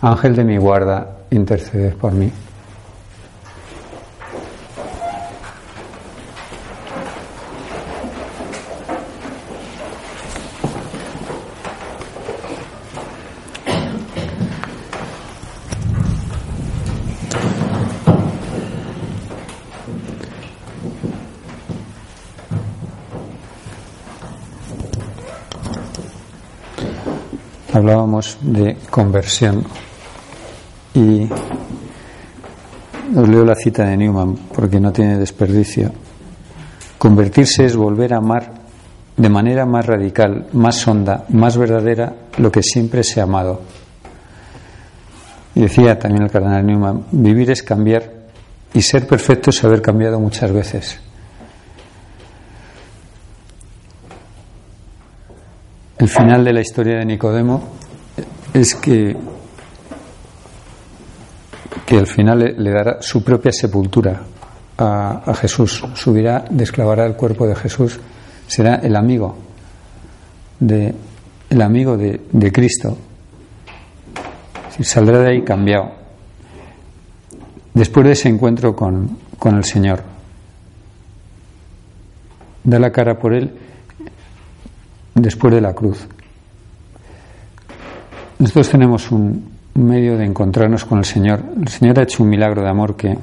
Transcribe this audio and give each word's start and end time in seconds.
Ángel 0.00 0.36
de 0.36 0.44
mi 0.44 0.56
guarda, 0.58 1.18
intercede 1.30 1.90
por 1.90 2.12
mí. 2.12 2.30
Hablábamos 27.74 28.38
de 28.40 28.76
conversión 28.90 29.64
y 30.98 31.28
os 33.16 33.28
leo 33.28 33.44
la 33.44 33.54
cita 33.54 33.84
de 33.84 33.96
Newman 33.96 34.34
porque 34.52 34.80
no 34.80 34.92
tiene 34.92 35.18
desperdicio. 35.18 35.92
Convertirse 36.98 37.64
es 37.64 37.76
volver 37.76 38.14
a 38.14 38.18
amar 38.18 38.52
de 39.16 39.28
manera 39.28 39.64
más 39.64 39.86
radical, 39.86 40.48
más 40.52 40.86
honda, 40.86 41.24
más 41.30 41.56
verdadera 41.56 42.14
lo 42.38 42.50
que 42.50 42.62
siempre 42.62 43.04
se 43.04 43.20
ha 43.20 43.24
amado. 43.24 43.60
Y 45.54 45.62
decía 45.62 45.98
también 45.98 46.24
el 46.24 46.30
cardenal 46.30 46.66
Newman, 46.66 47.04
vivir 47.12 47.50
es 47.50 47.62
cambiar 47.62 48.12
y 48.74 48.82
ser 48.82 49.06
perfecto 49.06 49.50
es 49.50 49.64
haber 49.64 49.80
cambiado 49.80 50.18
muchas 50.18 50.52
veces. 50.52 51.00
El 55.98 56.08
final 56.08 56.44
de 56.44 56.52
la 56.52 56.60
historia 56.60 56.98
de 56.98 57.04
Nicodemo 57.04 57.62
es 58.54 58.74
que 58.76 59.16
que 61.88 61.96
al 61.96 62.06
final 62.06 62.54
le, 62.58 62.70
dará 62.70 63.00
su 63.00 63.24
propia 63.24 63.50
sepultura 63.50 64.20
a, 64.76 65.32
Jesús, 65.34 65.82
subirá, 65.94 66.44
desclavará 66.50 67.06
el 67.06 67.14
cuerpo 67.14 67.46
de 67.46 67.54
Jesús, 67.54 67.98
será 68.46 68.74
el 68.74 68.94
amigo 68.94 69.34
de 70.60 70.94
el 71.48 71.62
amigo 71.62 71.96
de, 71.96 72.52
Cristo. 72.52 72.94
saldrá 74.82 75.20
de 75.20 75.30
ahí 75.30 75.42
cambiado. 75.42 75.92
Después 77.72 78.04
de 78.04 78.12
ese 78.12 78.28
encuentro 78.28 78.76
con, 78.76 79.16
con 79.38 79.56
el 79.56 79.64
Señor, 79.64 80.02
da 82.64 82.78
la 82.78 82.92
cara 82.92 83.18
por 83.18 83.32
él 83.32 83.50
después 85.14 85.54
de 85.54 85.62
la 85.62 85.72
cruz. 85.72 86.06
Nosotros 88.38 88.68
tenemos 88.68 89.10
un, 89.10 89.57
medio 89.84 90.16
de 90.16 90.24
encontrarnos 90.24 90.84
con 90.84 90.98
el 90.98 91.04
Señor. 91.04 91.42
El 91.60 91.68
Señor 91.68 91.98
ha 91.98 92.02
hecho 92.02 92.22
un 92.22 92.28
milagro 92.28 92.62
de 92.62 92.68
amor 92.68 92.96
que 92.96 93.16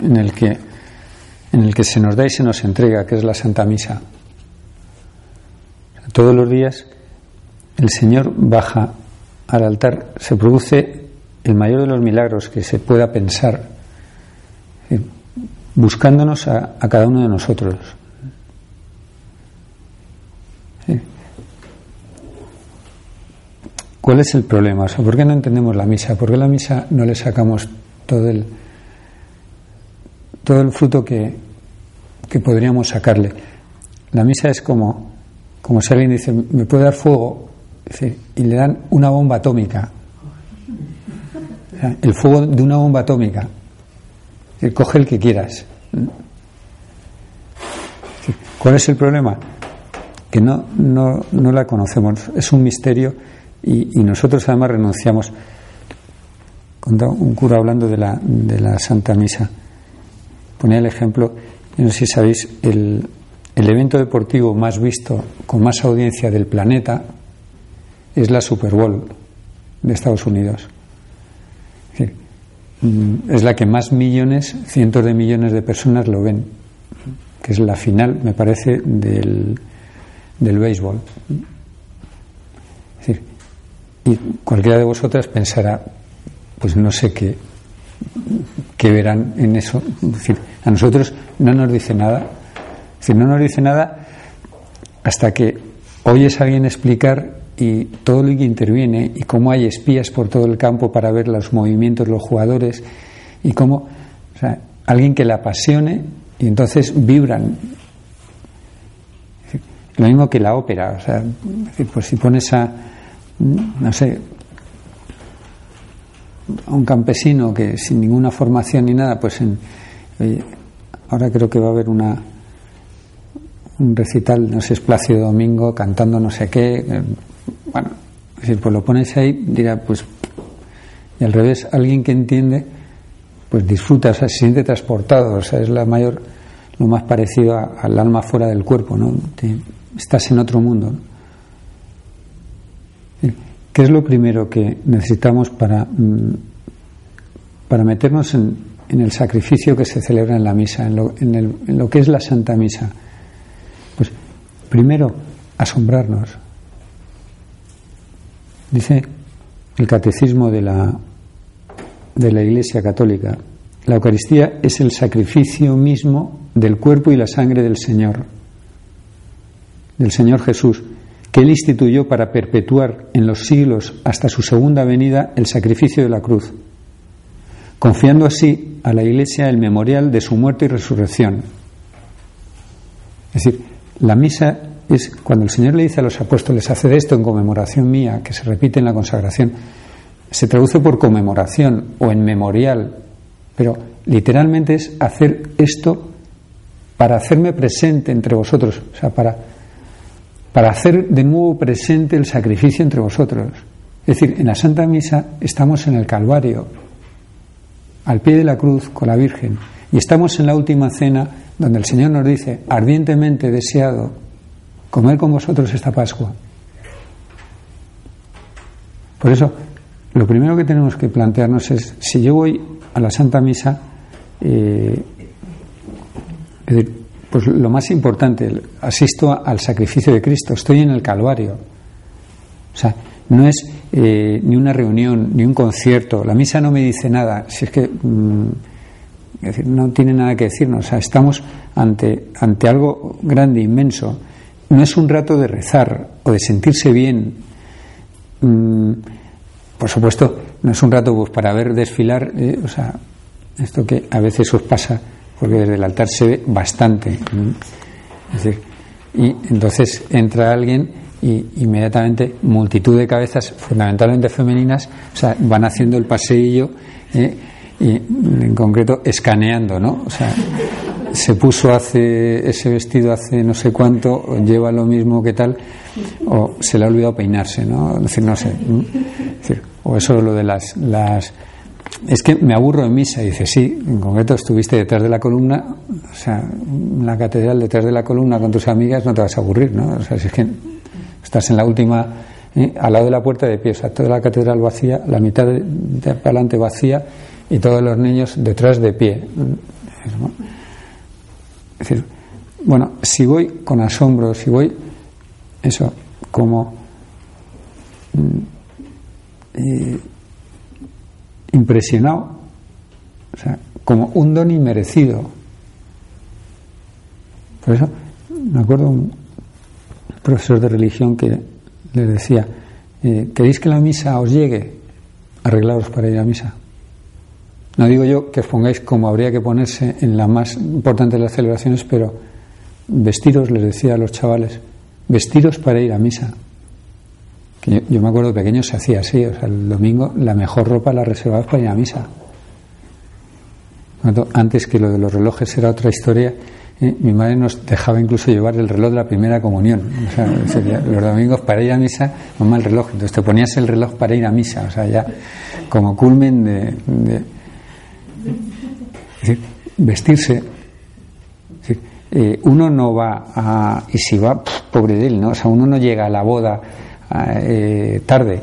en 0.00 0.16
el 0.16 0.32
que 0.32 0.58
en 1.52 1.62
el 1.62 1.74
que 1.74 1.84
se 1.84 2.00
nos 2.00 2.16
da 2.16 2.26
y 2.26 2.30
se 2.30 2.42
nos 2.42 2.64
entrega, 2.64 3.06
que 3.06 3.14
es 3.14 3.22
la 3.22 3.34
Santa 3.34 3.64
Misa. 3.64 4.00
Todos 6.12 6.34
los 6.34 6.50
días 6.50 6.86
el 7.76 7.90
Señor 7.90 8.32
baja 8.34 8.92
al 9.46 9.62
altar, 9.62 10.14
se 10.18 10.36
produce 10.36 11.06
el 11.44 11.54
mayor 11.54 11.82
de 11.82 11.86
los 11.86 12.00
milagros 12.00 12.48
que 12.48 12.62
se 12.62 12.78
pueda 12.78 13.12
pensar, 13.12 13.68
eh, 14.90 15.00
buscándonos 15.74 16.48
a, 16.48 16.74
a 16.80 16.88
cada 16.88 17.06
uno 17.06 17.20
de 17.22 17.28
nosotros. 17.28 17.76
¿Cuál 24.04 24.20
es 24.20 24.34
el 24.34 24.44
problema? 24.44 24.84
O 24.84 24.88
sea, 24.88 25.02
¿Por 25.02 25.16
qué 25.16 25.24
no 25.24 25.32
entendemos 25.32 25.74
la 25.74 25.86
misa? 25.86 26.14
¿Por 26.14 26.30
qué 26.30 26.36
la 26.36 26.46
misa 26.46 26.86
no 26.90 27.06
le 27.06 27.14
sacamos 27.14 27.66
todo 28.04 28.28
el, 28.28 28.44
todo 30.44 30.60
el 30.60 30.70
fruto 30.72 31.02
que, 31.02 31.34
que 32.28 32.38
podríamos 32.38 32.88
sacarle? 32.88 33.32
La 34.12 34.22
misa 34.22 34.50
es 34.50 34.60
como, 34.60 35.10
como 35.62 35.80
si 35.80 35.94
alguien 35.94 36.10
dice, 36.10 36.34
¿me 36.34 36.66
puede 36.66 36.84
dar 36.84 36.92
fuego? 36.92 37.48
y 38.36 38.44
le 38.44 38.56
dan 38.56 38.78
una 38.90 39.08
bomba 39.08 39.36
atómica. 39.36 39.90
el 42.02 42.12
fuego 42.12 42.46
de 42.46 42.62
una 42.62 42.76
bomba 42.76 43.00
atómica. 43.00 43.48
coge 44.74 44.98
el 44.98 45.06
que 45.06 45.18
quieras. 45.18 45.64
¿Cuál 48.58 48.74
es 48.74 48.86
el 48.86 48.96
problema? 48.96 49.38
Que 50.30 50.42
no, 50.42 50.66
no, 50.76 51.24
no 51.32 51.52
la 51.52 51.64
conocemos. 51.66 52.28
Es 52.36 52.52
un 52.52 52.62
misterio 52.62 53.14
y, 53.64 54.02
nosotros 54.02 54.48
además 54.48 54.70
renunciamos. 54.70 55.32
Un 56.86 57.34
cura 57.34 57.56
hablando 57.56 57.88
de 57.88 57.96
la, 57.96 58.18
de 58.22 58.60
la 58.60 58.78
Santa 58.78 59.14
Misa 59.14 59.48
ponía 60.64 60.78
el 60.78 60.86
ejemplo, 60.86 61.34
no 61.76 61.90
sé 61.90 61.98
si 61.98 62.06
sabéis, 62.06 62.48
el, 62.62 63.06
el 63.54 63.70
evento 63.70 63.98
deportivo 63.98 64.54
más 64.54 64.80
visto, 64.80 65.22
con 65.44 65.62
más 65.62 65.84
audiencia 65.84 66.30
del 66.30 66.46
planeta, 66.46 67.04
es 68.16 68.30
la 68.30 68.40
Super 68.40 68.74
Bowl 68.74 69.04
de 69.82 69.92
Estados 69.92 70.24
Unidos. 70.24 70.66
Mm, 72.80 73.30
es 73.30 73.42
la 73.42 73.54
que 73.54 73.66
más 73.66 73.92
millones, 73.92 74.56
cientos 74.66 75.04
de 75.04 75.12
millones 75.12 75.52
de 75.52 75.60
personas 75.60 76.08
lo 76.08 76.22
ven, 76.22 76.44
que 77.42 77.52
es 77.52 77.58
la 77.58 77.76
final, 77.76 78.20
me 78.22 78.32
parece, 78.32 78.80
del, 78.82 79.60
del 80.40 80.58
béisbol. 80.58 80.98
Y 84.04 84.16
cualquiera 84.44 84.78
de 84.78 84.84
vosotras 84.84 85.26
pensará, 85.28 85.80
pues 86.58 86.76
no 86.76 86.92
sé 86.92 87.12
qué, 87.12 87.36
verán 88.90 89.34
en 89.36 89.56
eso. 89.56 89.82
a 90.64 90.70
nosotros 90.70 91.12
no 91.38 91.52
nos 91.52 91.72
dice 91.72 91.94
nada. 91.94 92.26
Es 93.00 93.14
no 93.14 93.26
nos 93.26 93.40
dice 93.40 93.60
nada 93.60 94.06
hasta 95.02 95.32
que 95.32 95.58
oyes 96.04 96.40
a 96.40 96.44
alguien 96.44 96.64
explicar 96.64 97.38
y 97.56 97.84
todo 97.84 98.22
lo 98.22 98.36
que 98.36 98.44
interviene 98.44 99.12
y 99.14 99.22
cómo 99.22 99.50
hay 99.50 99.66
espías 99.66 100.10
por 100.10 100.28
todo 100.28 100.46
el 100.46 100.56
campo 100.56 100.90
para 100.90 101.12
ver 101.12 101.28
los 101.28 101.52
movimientos, 101.52 102.08
los 102.08 102.22
jugadores 102.22 102.82
y 103.42 103.52
cómo, 103.52 103.88
o 104.34 104.38
sea, 104.38 104.58
alguien 104.86 105.14
que 105.14 105.24
le 105.24 105.34
apasione 105.34 106.00
y 106.38 106.46
entonces 106.46 106.92
vibran. 106.94 107.56
Lo 109.96 110.08
mismo 110.08 110.28
que 110.28 110.40
la 110.40 110.56
ópera, 110.56 110.96
o 110.98 111.00
sea, 111.00 111.22
pues 111.92 112.06
si 112.06 112.16
pones 112.16 112.52
a, 112.52 112.72
no 113.38 113.92
sé, 113.92 114.18
un 116.68 116.84
campesino 116.84 117.52
que 117.52 117.76
sin 117.76 118.00
ninguna 118.00 118.30
formación 118.30 118.86
ni 118.86 118.94
nada, 118.94 119.18
pues 119.18 119.40
en, 119.40 119.58
ahora 121.08 121.30
creo 121.30 121.48
que 121.48 121.58
va 121.58 121.68
a 121.68 121.70
haber 121.70 121.88
una 121.88 122.22
un 123.76 123.96
recital, 123.96 124.48
no 124.48 124.60
sé, 124.60 124.74
es 124.74 124.80
Plácido 124.80 125.26
Domingo 125.26 125.74
cantando 125.74 126.20
no 126.20 126.30
sé 126.30 126.48
qué, 126.48 126.76
eh, 126.76 127.02
bueno, 127.72 127.90
si 128.40 128.54
pues 128.54 128.72
lo 128.72 128.84
pones 128.84 129.16
ahí, 129.16 129.32
dirá, 129.32 129.80
pues, 129.80 130.04
y 131.18 131.24
al 131.24 131.32
revés, 131.32 131.66
alguien 131.72 132.02
que 132.04 132.12
entiende, 132.12 132.64
pues 133.48 133.66
disfruta, 133.66 134.10
o 134.10 134.14
sea, 134.14 134.28
se 134.28 134.38
siente 134.38 134.62
transportado, 134.62 135.34
o 135.34 135.42
sea, 135.42 135.60
es 135.60 135.68
la 135.68 135.84
mayor, 135.84 136.22
lo 136.78 136.86
más 136.86 137.02
parecido 137.04 137.56
al 137.56 137.98
alma 137.98 138.22
fuera 138.22 138.46
del 138.46 138.64
cuerpo, 138.64 138.96
¿no? 138.96 139.14
estás 139.96 140.30
en 140.30 140.40
otro 140.40 140.60
mundo. 140.60 140.92
¿Qué 143.74 143.82
es 143.82 143.90
lo 143.90 144.04
primero 144.04 144.48
que 144.48 144.78
necesitamos 144.84 145.50
para, 145.50 145.84
mm, 145.84 146.36
para 147.66 147.82
meternos 147.82 148.32
en, 148.34 148.72
el 148.88 149.10
sacrificio 149.10 149.74
que 149.74 149.84
se 149.84 150.00
celebra 150.00 150.36
en 150.36 150.44
la 150.44 150.54
misa, 150.54 150.86
en 150.86 150.94
lo, 150.94 151.12
en 151.18 151.76
lo 151.76 151.90
que 151.90 151.98
es 151.98 152.06
la 152.06 152.20
Santa 152.20 152.54
Misa? 152.54 152.88
Pues 153.96 154.12
primero, 154.68 155.12
asombrarnos. 155.58 156.38
Dice 158.70 159.02
el 159.76 159.86
catecismo 159.88 160.52
de 160.52 160.62
la, 160.62 160.96
de 162.14 162.30
la 162.30 162.42
Iglesia 162.44 162.80
Católica, 162.80 163.36
la 163.86 163.96
Eucaristía 163.96 164.60
es 164.62 164.78
el 164.78 164.92
sacrificio 164.92 165.76
mismo 165.76 166.48
del 166.54 166.76
cuerpo 166.76 167.10
y 167.10 167.16
la 167.16 167.26
sangre 167.26 167.64
del 167.64 167.76
Señor, 167.76 168.24
del 169.98 170.12
Señor 170.12 170.42
Jesús, 170.42 170.80
que 171.34 171.40
Él 171.40 171.50
instituyó 171.50 172.06
para 172.06 172.30
perpetuar 172.30 173.06
en 173.12 173.26
los 173.26 173.46
siglos 173.46 173.94
hasta 174.04 174.28
su 174.28 174.40
segunda 174.40 174.84
venida 174.84 175.32
el 175.34 175.46
sacrificio 175.46 176.04
de 176.04 176.08
la 176.08 176.20
cruz, 176.20 176.52
confiando 177.80 178.24
así 178.24 178.78
a 178.84 178.92
la 178.92 179.02
Iglesia 179.02 179.48
el 179.48 179.58
memorial 179.58 180.12
de 180.12 180.20
su 180.20 180.36
muerte 180.36 180.66
y 180.66 180.68
resurrección. 180.68 181.42
Es 183.34 183.42
decir, 183.42 183.64
la 183.98 184.14
misa 184.14 184.60
es 184.88 185.10
cuando 185.24 185.46
el 185.46 185.50
Señor 185.50 185.74
le 185.74 185.82
dice 185.82 185.98
a 185.98 186.04
los 186.04 186.20
apóstoles, 186.20 186.70
haced 186.70 186.92
esto 186.92 187.16
en 187.16 187.24
conmemoración 187.24 187.90
mía, 187.90 188.20
que 188.22 188.32
se 188.32 188.44
repite 188.44 188.78
en 188.78 188.84
la 188.84 188.94
consagración, 188.94 189.54
se 190.30 190.46
traduce 190.46 190.78
por 190.78 191.00
conmemoración 191.00 191.94
o 191.98 192.12
en 192.12 192.24
memorial, 192.24 192.96
pero 193.56 193.76
literalmente 194.06 194.74
es 194.74 194.92
hacer 195.00 195.50
esto 195.58 196.10
para 196.96 197.16
hacerme 197.16 197.52
presente 197.52 198.12
entre 198.12 198.36
vosotros, 198.36 198.80
o 198.92 198.96
sea, 198.96 199.10
para 199.10 199.36
para 200.54 200.70
hacer 200.70 201.08
de 201.08 201.24
nuevo 201.24 201.58
presente 201.58 202.14
el 202.14 202.24
sacrificio 202.24 202.84
entre 202.84 203.00
vosotros. 203.00 203.48
Es 204.06 204.20
decir, 204.20 204.36
en 204.38 204.46
la 204.46 204.54
Santa 204.54 204.86
Misa 204.86 205.30
estamos 205.40 205.84
en 205.88 205.96
el 205.96 206.06
Calvario, 206.06 206.64
al 208.04 208.20
pie 208.20 208.36
de 208.36 208.44
la 208.44 208.56
cruz 208.56 208.88
con 208.90 209.08
la 209.08 209.16
Virgen, 209.16 209.58
y 209.90 209.96
estamos 209.96 210.38
en 210.38 210.46
la 210.46 210.54
última 210.54 210.90
cena 210.90 211.28
donde 211.58 211.80
el 211.80 211.84
Señor 211.84 212.12
nos 212.12 212.24
dice, 212.24 212.60
ardientemente 212.68 213.50
deseado, 213.50 214.12
comer 214.90 215.18
con 215.18 215.32
vosotros 215.32 215.74
esta 215.74 215.90
Pascua. 215.90 216.32
Por 219.18 219.32
eso, 219.32 219.52
lo 220.12 220.24
primero 220.24 220.56
que 220.56 220.64
tenemos 220.64 220.94
que 220.94 221.08
plantearnos 221.08 221.68
es, 221.72 221.96
si 221.98 222.22
yo 222.22 222.34
voy 222.36 222.60
a 222.94 223.00
la 223.00 223.10
Santa 223.10 223.40
Misa, 223.40 223.80
eh, 224.40 225.02
pues 227.34 227.48
lo 227.48 227.68
más 227.68 227.90
importante, 227.90 228.48
asisto 228.80 229.44
al 229.44 229.58
sacrificio 229.58 230.14
de 230.14 230.22
Cristo, 230.22 230.54
estoy 230.54 230.82
en 230.82 230.90
el 230.90 231.02
Calvario. 231.02 231.54
O 232.72 232.76
sea, 232.76 232.94
no 233.28 233.48
es 233.48 233.56
eh, 233.90 234.40
ni 234.40 234.54
una 234.54 234.72
reunión, 234.72 235.32
ni 235.34 235.44
un 235.44 235.52
concierto, 235.52 236.22
la 236.22 236.32
misa 236.32 236.60
no 236.60 236.70
me 236.70 236.84
dice 236.84 237.10
nada, 237.10 237.46
si 237.48 237.64
es 237.64 237.72
que 237.72 237.88
mm, 237.88 238.46
no 239.64 239.88
tiene 239.88 240.14
nada 240.14 240.36
que 240.36 240.44
decirnos, 240.44 240.86
o 240.86 240.88
sea, 240.90 240.98
estamos 240.98 241.42
ante, 241.74 242.28
ante 242.38 242.68
algo 242.68 243.18
grande, 243.20 243.60
inmenso. 243.60 244.16
No 244.68 244.80
es 244.80 244.96
un 244.96 245.08
rato 245.08 245.36
de 245.36 245.48
rezar 245.48 246.10
o 246.22 246.30
de 246.30 246.38
sentirse 246.38 246.92
bien. 246.92 247.34
Mm, 248.42 248.92
por 249.76 249.90
supuesto, 249.90 250.38
no 250.62 250.70
es 250.70 250.80
un 250.84 250.92
rato 250.92 251.12
pues, 251.16 251.30
para 251.30 251.52
ver 251.52 251.74
desfilar, 251.74 252.30
eh, 252.36 252.60
o 252.62 252.68
sea, 252.68 252.94
esto 253.58 253.84
que 253.84 254.04
a 254.08 254.20
veces 254.20 254.54
os 254.54 254.62
pasa 254.62 255.00
porque 255.44 255.58
desde 255.58 255.74
el 255.74 255.84
altar 255.84 256.08
se 256.08 256.26
ve 256.26 256.42
bastante. 256.46 257.18
y 259.12 259.26
entonces 259.50 260.02
entra 260.08 260.50
alguien 260.50 260.90
y 261.20 261.44
inmediatamente 261.56 262.36
multitud 262.40 262.96
de 262.96 263.06
cabezas, 263.06 263.52
fundamentalmente 263.52 264.30
femeninas, 264.30 264.88
o 265.12 265.16
sea, 265.16 265.36
van 265.38 265.66
haciendo 265.66 265.98
el 265.98 266.06
paseillo 266.06 266.70
¿eh? 267.12 267.36
y 267.78 267.90
en 267.90 268.54
concreto 268.54 269.02
escaneando, 269.04 269.78
¿no? 269.78 270.04
O 270.06 270.08
sea, 270.08 270.34
se 271.12 271.34
puso 271.34 271.74
hace 271.74 272.48
ese 272.48 272.70
vestido 272.70 273.12
hace 273.12 273.44
no 273.44 273.52
sé 273.52 273.70
cuánto, 273.70 274.24
lleva 274.42 274.72
lo 274.72 274.86
mismo 274.86 275.22
que 275.22 275.34
tal, 275.34 275.58
o 276.26 276.56
se 276.58 276.78
le 276.78 276.86
ha 276.86 276.88
olvidado 276.88 277.14
peinarse, 277.14 277.66
¿no? 277.66 277.96
Es 277.96 278.04
decir, 278.04 278.24
no 278.24 278.34
sé. 278.34 278.50
o 279.82 279.94
eso 279.94 280.14
lo 280.22 280.32
de 280.32 280.42
las, 280.42 280.74
las 280.78 281.34
es 282.06 282.22
que 282.22 282.34
me 282.34 282.54
aburro 282.54 282.84
en 282.84 282.94
misa. 282.94 283.22
Y 283.22 283.26
dice, 283.26 283.46
sí, 283.46 283.82
en 283.86 283.98
concreto 283.98 284.34
estuviste 284.34 284.76
detrás 284.76 285.02
de 285.02 285.08
la 285.08 285.18
columna, 285.18 285.76
o 286.10 286.14
sea, 286.14 286.38
en 286.38 287.04
la 287.04 287.16
catedral 287.16 287.60
detrás 287.60 287.84
de 287.84 287.92
la 287.92 288.02
columna 288.02 288.38
con 288.38 288.50
tus 288.50 288.68
amigas, 288.68 289.04
no 289.04 289.14
te 289.14 289.22
vas 289.22 289.36
a 289.36 289.40
aburrir, 289.40 289.72
¿no? 289.72 289.96
O 289.96 290.02
sea, 290.02 290.18
si 290.18 290.26
es 290.26 290.32
que 290.32 290.46
estás 291.22 291.50
en 291.50 291.56
la 291.56 291.64
última, 291.64 292.06
¿eh? 292.54 292.74
al 292.78 292.92
lado 292.92 293.06
de 293.06 293.10
la 293.10 293.22
puerta 293.22 293.46
de 293.46 293.58
pie, 293.58 293.72
o 293.72 293.74
sea, 293.74 293.90
toda 293.90 294.08
la 294.08 294.20
catedral 294.20 294.60
vacía, 294.60 295.02
la 295.06 295.20
mitad 295.20 295.46
de, 295.46 296.10
adelante 296.10 296.56
vacía 296.56 297.04
y 297.48 297.58
todos 297.58 297.82
los 297.82 297.96
niños 297.96 298.34
detrás 298.36 298.80
de 298.80 298.92
pie. 298.92 299.24
Es 301.80 301.88
decir, 301.88 302.04
bueno, 302.64 302.92
si 303.02 303.26
voy 303.26 303.60
con 303.64 303.80
asombro, 303.80 304.34
si 304.34 304.50
voy, 304.50 304.72
eso, 305.62 305.92
como. 306.30 306.74
Mm, 308.12 308.38
impresionado, 311.54 312.30
o 313.32 313.36
sea, 313.36 313.58
como 313.84 314.10
un 314.14 314.34
don 314.34 314.50
inmerecido. 314.50 315.22
Por 317.64 317.74
eso 317.74 317.88
me 318.28 318.60
acuerdo 318.60 318.88
un 318.88 319.12
profesor 320.22 320.60
de 320.60 320.68
religión 320.68 321.16
que 321.16 321.40
le 321.92 322.06
decía, 322.06 322.46
eh, 323.02 323.30
¿queréis 323.34 323.60
que 323.60 323.68
la 323.68 323.80
misa 323.80 324.18
os 324.20 324.30
llegue? 324.30 324.72
Arreglaros 325.42 325.90
para 325.90 326.08
ir 326.08 326.18
a 326.18 326.24
misa. 326.24 326.54
No 327.76 327.86
digo 327.86 328.04
yo 328.04 328.30
que 328.30 328.40
os 328.40 328.46
pongáis 328.46 328.80
como 328.80 329.08
habría 329.08 329.32
que 329.32 329.40
ponerse 329.40 329.96
en 330.00 330.16
la 330.16 330.28
más 330.28 330.54
importante 330.54 331.16
de 331.16 331.24
las 331.24 331.32
celebraciones, 331.32 331.84
pero 331.84 332.14
vestiros, 332.88 333.50
les 333.50 333.62
decía 333.62 333.94
a 333.94 333.98
los 333.98 334.12
chavales, 334.12 334.60
vestiros 335.08 335.58
para 335.58 335.80
ir 335.80 335.92
a 335.92 335.98
misa. 335.98 336.32
Yo, 337.66 338.00
me 338.00 338.08
acuerdo 338.08 338.34
pequeño 338.34 338.62
se 338.62 338.76
hacía 338.76 339.00
así, 339.00 339.24
o 339.24 339.32
sea, 339.32 339.48
el 339.48 339.68
domingo 339.68 340.12
la 340.18 340.34
mejor 340.34 340.68
ropa 340.68 340.92
la 340.92 341.04
reservabas 341.04 341.46
para 341.46 341.62
ir 341.62 341.68
a 341.68 341.74
misa. 341.74 342.06
Antes 344.34 344.66
que 344.66 344.78
lo 344.78 344.90
de 344.92 344.98
los 344.98 345.12
relojes 345.12 345.56
era 345.56 345.70
otra 345.70 345.88
historia, 345.88 346.34
¿eh? 346.78 346.94
mi 347.00 347.14
madre 347.14 347.36
nos 347.36 347.64
dejaba 347.64 347.98
incluso 347.98 348.30
llevar 348.30 348.54
el 348.56 348.68
reloj 348.68 348.90
de 348.90 348.96
la 348.96 349.08
primera 349.08 349.40
comunión. 349.40 349.80
O 350.06 350.10
sea, 350.12 350.26
los 350.26 351.02
domingos 351.02 351.40
para 351.40 351.62
ir 351.62 351.72
a 351.72 351.78
misa, 351.78 352.12
mamá 352.38 352.58
el 352.58 352.64
reloj. 352.64 352.88
Entonces 352.92 353.12
te 353.12 353.22
ponías 353.22 353.56
el 353.56 353.66
reloj 353.66 353.94
para 353.94 354.14
ir 354.14 354.26
a 354.26 354.30
misa, 354.30 354.66
o 354.68 354.70
sea, 354.70 354.86
ya 354.86 355.06
como 355.70 355.96
culmen 355.96 356.44
de. 356.44 357.22
vestirse. 359.78 360.42
Eh, 362.16 362.38
uno 362.42 362.68
no 362.68 362.94
va 362.94 363.24
a. 363.34 363.84
Y 363.90 363.96
si 363.98 364.18
va, 364.18 364.44
pobre 364.70 364.96
de 364.96 365.06
él, 365.06 365.20
¿no? 365.20 365.30
O 365.30 365.34
sea, 365.34 365.50
uno 365.50 365.66
no 365.66 365.78
llega 365.78 366.06
a 366.06 366.10
la 366.10 366.22
boda 366.22 366.60
eh, 367.14 368.02
tarde, 368.04 368.42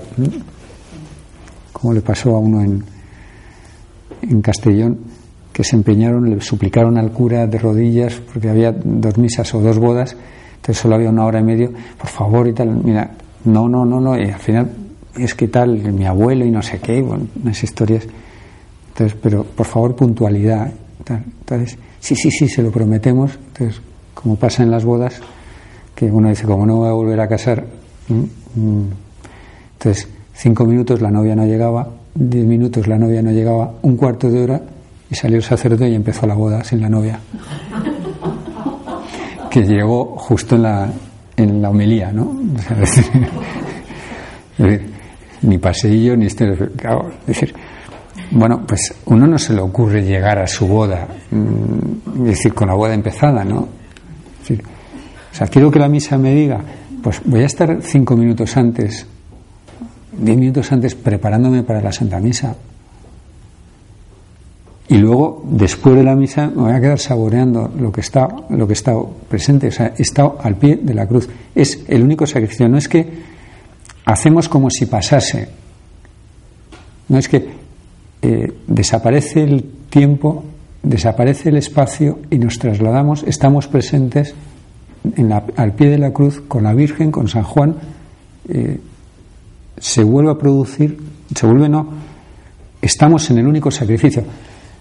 como 1.71 1.93
le 1.93 2.01
pasó 2.01 2.35
a 2.35 2.39
uno 2.39 2.61
en, 2.61 2.83
en 4.21 4.41
Castellón, 4.41 4.99
que 5.51 5.63
se 5.63 5.75
empeñaron, 5.75 6.29
le 6.29 6.39
suplicaron 6.41 6.97
al 6.97 7.11
cura 7.11 7.47
de 7.47 7.57
rodillas, 7.57 8.21
porque 8.31 8.49
había 8.49 8.71
dos 8.71 9.17
misas 9.17 9.53
o 9.53 9.61
dos 9.61 9.77
bodas, 9.77 10.15
entonces 10.55 10.77
solo 10.77 10.95
había 10.95 11.09
una 11.09 11.25
hora 11.25 11.39
y 11.39 11.43
medio, 11.43 11.71
por 11.97 12.07
favor 12.07 12.47
y 12.47 12.53
tal, 12.53 12.69
mira, 12.83 13.11
no, 13.45 13.67
no, 13.67 13.83
no, 13.83 13.99
no, 13.99 14.17
y 14.17 14.29
al 14.29 14.39
final 14.39 14.71
es 15.17 15.35
que 15.35 15.47
tal, 15.49 15.77
mi 15.91 16.05
abuelo 16.05 16.45
y 16.45 16.51
no 16.51 16.61
sé 16.61 16.79
qué, 16.79 17.01
bueno, 17.01 17.27
unas 17.43 17.61
historias, 17.63 18.07
entonces, 18.89 19.17
pero 19.21 19.43
por 19.43 19.65
favor 19.65 19.95
puntualidad, 19.95 20.71
entonces, 20.99 21.77
sí, 21.99 22.15
sí, 22.15 22.31
sí, 22.31 22.47
se 22.47 22.61
lo 22.61 22.71
prometemos, 22.71 23.37
entonces, 23.47 23.81
como 24.13 24.37
pasa 24.37 24.63
en 24.63 24.71
las 24.71 24.85
bodas, 24.85 25.19
que 25.95 26.05
uno 26.05 26.29
dice, 26.29 26.45
como 26.45 26.65
no 26.65 26.77
voy 26.77 26.89
a 26.89 26.93
volver 26.93 27.19
a 27.19 27.27
casar, 27.27 27.65
entonces, 28.55 30.07
cinco 30.33 30.65
minutos 30.65 31.01
la 31.01 31.11
novia 31.11 31.35
no 31.35 31.45
llegaba, 31.45 31.87
diez 32.13 32.45
minutos 32.45 32.87
la 32.87 32.97
novia 32.97 33.21
no 33.21 33.31
llegaba, 33.31 33.73
un 33.81 33.95
cuarto 33.95 34.29
de 34.29 34.43
hora 34.43 34.61
y 35.09 35.15
salió 35.15 35.37
el 35.37 35.43
sacerdote 35.43 35.89
y 35.89 35.95
empezó 35.95 36.25
la 36.25 36.35
boda 36.35 36.63
sin 36.63 36.81
la 36.81 36.89
novia. 36.89 37.19
Que 39.49 39.63
llegó 39.63 40.15
justo 40.17 40.55
en 40.55 40.63
la, 40.63 40.89
en 41.35 41.61
la 41.61 41.69
homilía, 41.69 42.11
¿no? 42.11 42.39
ni 45.41 45.57
paseillo, 45.57 46.15
ni 46.15 46.27
este. 46.27 46.55
decir, 47.27 47.53
bueno, 48.31 48.63
pues 48.65 48.93
uno 49.05 49.27
no 49.27 49.37
se 49.37 49.53
le 49.53 49.61
ocurre 49.61 50.03
llegar 50.03 50.39
a 50.39 50.47
su 50.47 50.67
boda, 50.67 51.07
mm, 51.31 52.21
es 52.21 52.37
decir, 52.37 52.53
con 52.53 52.69
la 52.69 52.75
boda 52.75 52.93
empezada, 52.93 53.43
¿no? 53.43 53.59
o 53.61 55.33
sea, 55.33 55.47
quiero 55.47 55.71
que 55.71 55.79
la 55.79 55.87
misa 55.87 56.17
me 56.17 56.33
diga, 56.33 56.59
pues 57.01 57.21
voy 57.25 57.41
a 57.41 57.45
estar 57.45 57.79
cinco 57.81 58.15
minutos 58.15 58.57
antes, 58.57 59.05
diez 60.11 60.37
minutos 60.37 60.71
antes 60.71 60.95
preparándome 60.95 61.63
para 61.63 61.81
la 61.81 61.91
Santa 61.91 62.19
Misa. 62.19 62.55
y 64.89 64.97
luego 64.97 65.41
después 65.45 65.95
de 65.95 66.03
la 66.03 66.17
misa 66.17 66.49
me 66.49 66.63
voy 66.63 66.73
a 66.73 66.81
quedar 66.81 66.99
saboreando 66.99 67.71
lo 67.79 67.93
que 67.93 68.01
está 68.01 68.27
lo 68.49 68.67
que 68.67 68.73
está 68.73 68.93
presente. 69.29 69.67
O 69.67 69.71
sea 69.71 69.93
he 69.97 70.01
estado 70.01 70.37
al 70.43 70.55
pie 70.55 70.79
de 70.81 70.93
la 70.93 71.07
cruz. 71.07 71.29
Es 71.55 71.85
el 71.87 72.03
único 72.03 72.27
sacrificio. 72.27 72.67
No 72.67 72.77
es 72.77 72.89
que 72.89 73.07
hacemos 74.03 74.49
como 74.49 74.69
si 74.69 74.87
pasase. 74.87 75.47
No 77.07 77.17
es 77.17 77.29
que 77.29 77.47
eh, 78.21 78.53
desaparece 78.67 79.43
el 79.43 79.63
tiempo 79.89 80.43
desaparece 80.83 81.49
el 81.49 81.57
espacio 81.57 82.19
y 82.29 82.37
nos 82.37 82.57
trasladamos 82.57 83.23
estamos 83.23 83.67
presentes 83.67 84.33
al 85.55 85.73
pie 85.73 85.89
de 85.89 85.97
la 85.97 86.11
cruz 86.11 86.41
con 86.47 86.63
la 86.63 86.73
Virgen 86.73 87.11
con 87.11 87.27
San 87.27 87.43
Juan 87.43 87.75
eh, 88.47 88.79
se 89.77 90.03
vuelve 90.03 90.31
a 90.31 90.37
producir 90.37 90.97
se 91.33 91.45
vuelve 91.47 91.69
no 91.69 91.89
estamos 92.81 93.29
en 93.31 93.39
el 93.39 93.47
único 93.47 93.71
sacrificio 93.71 94.23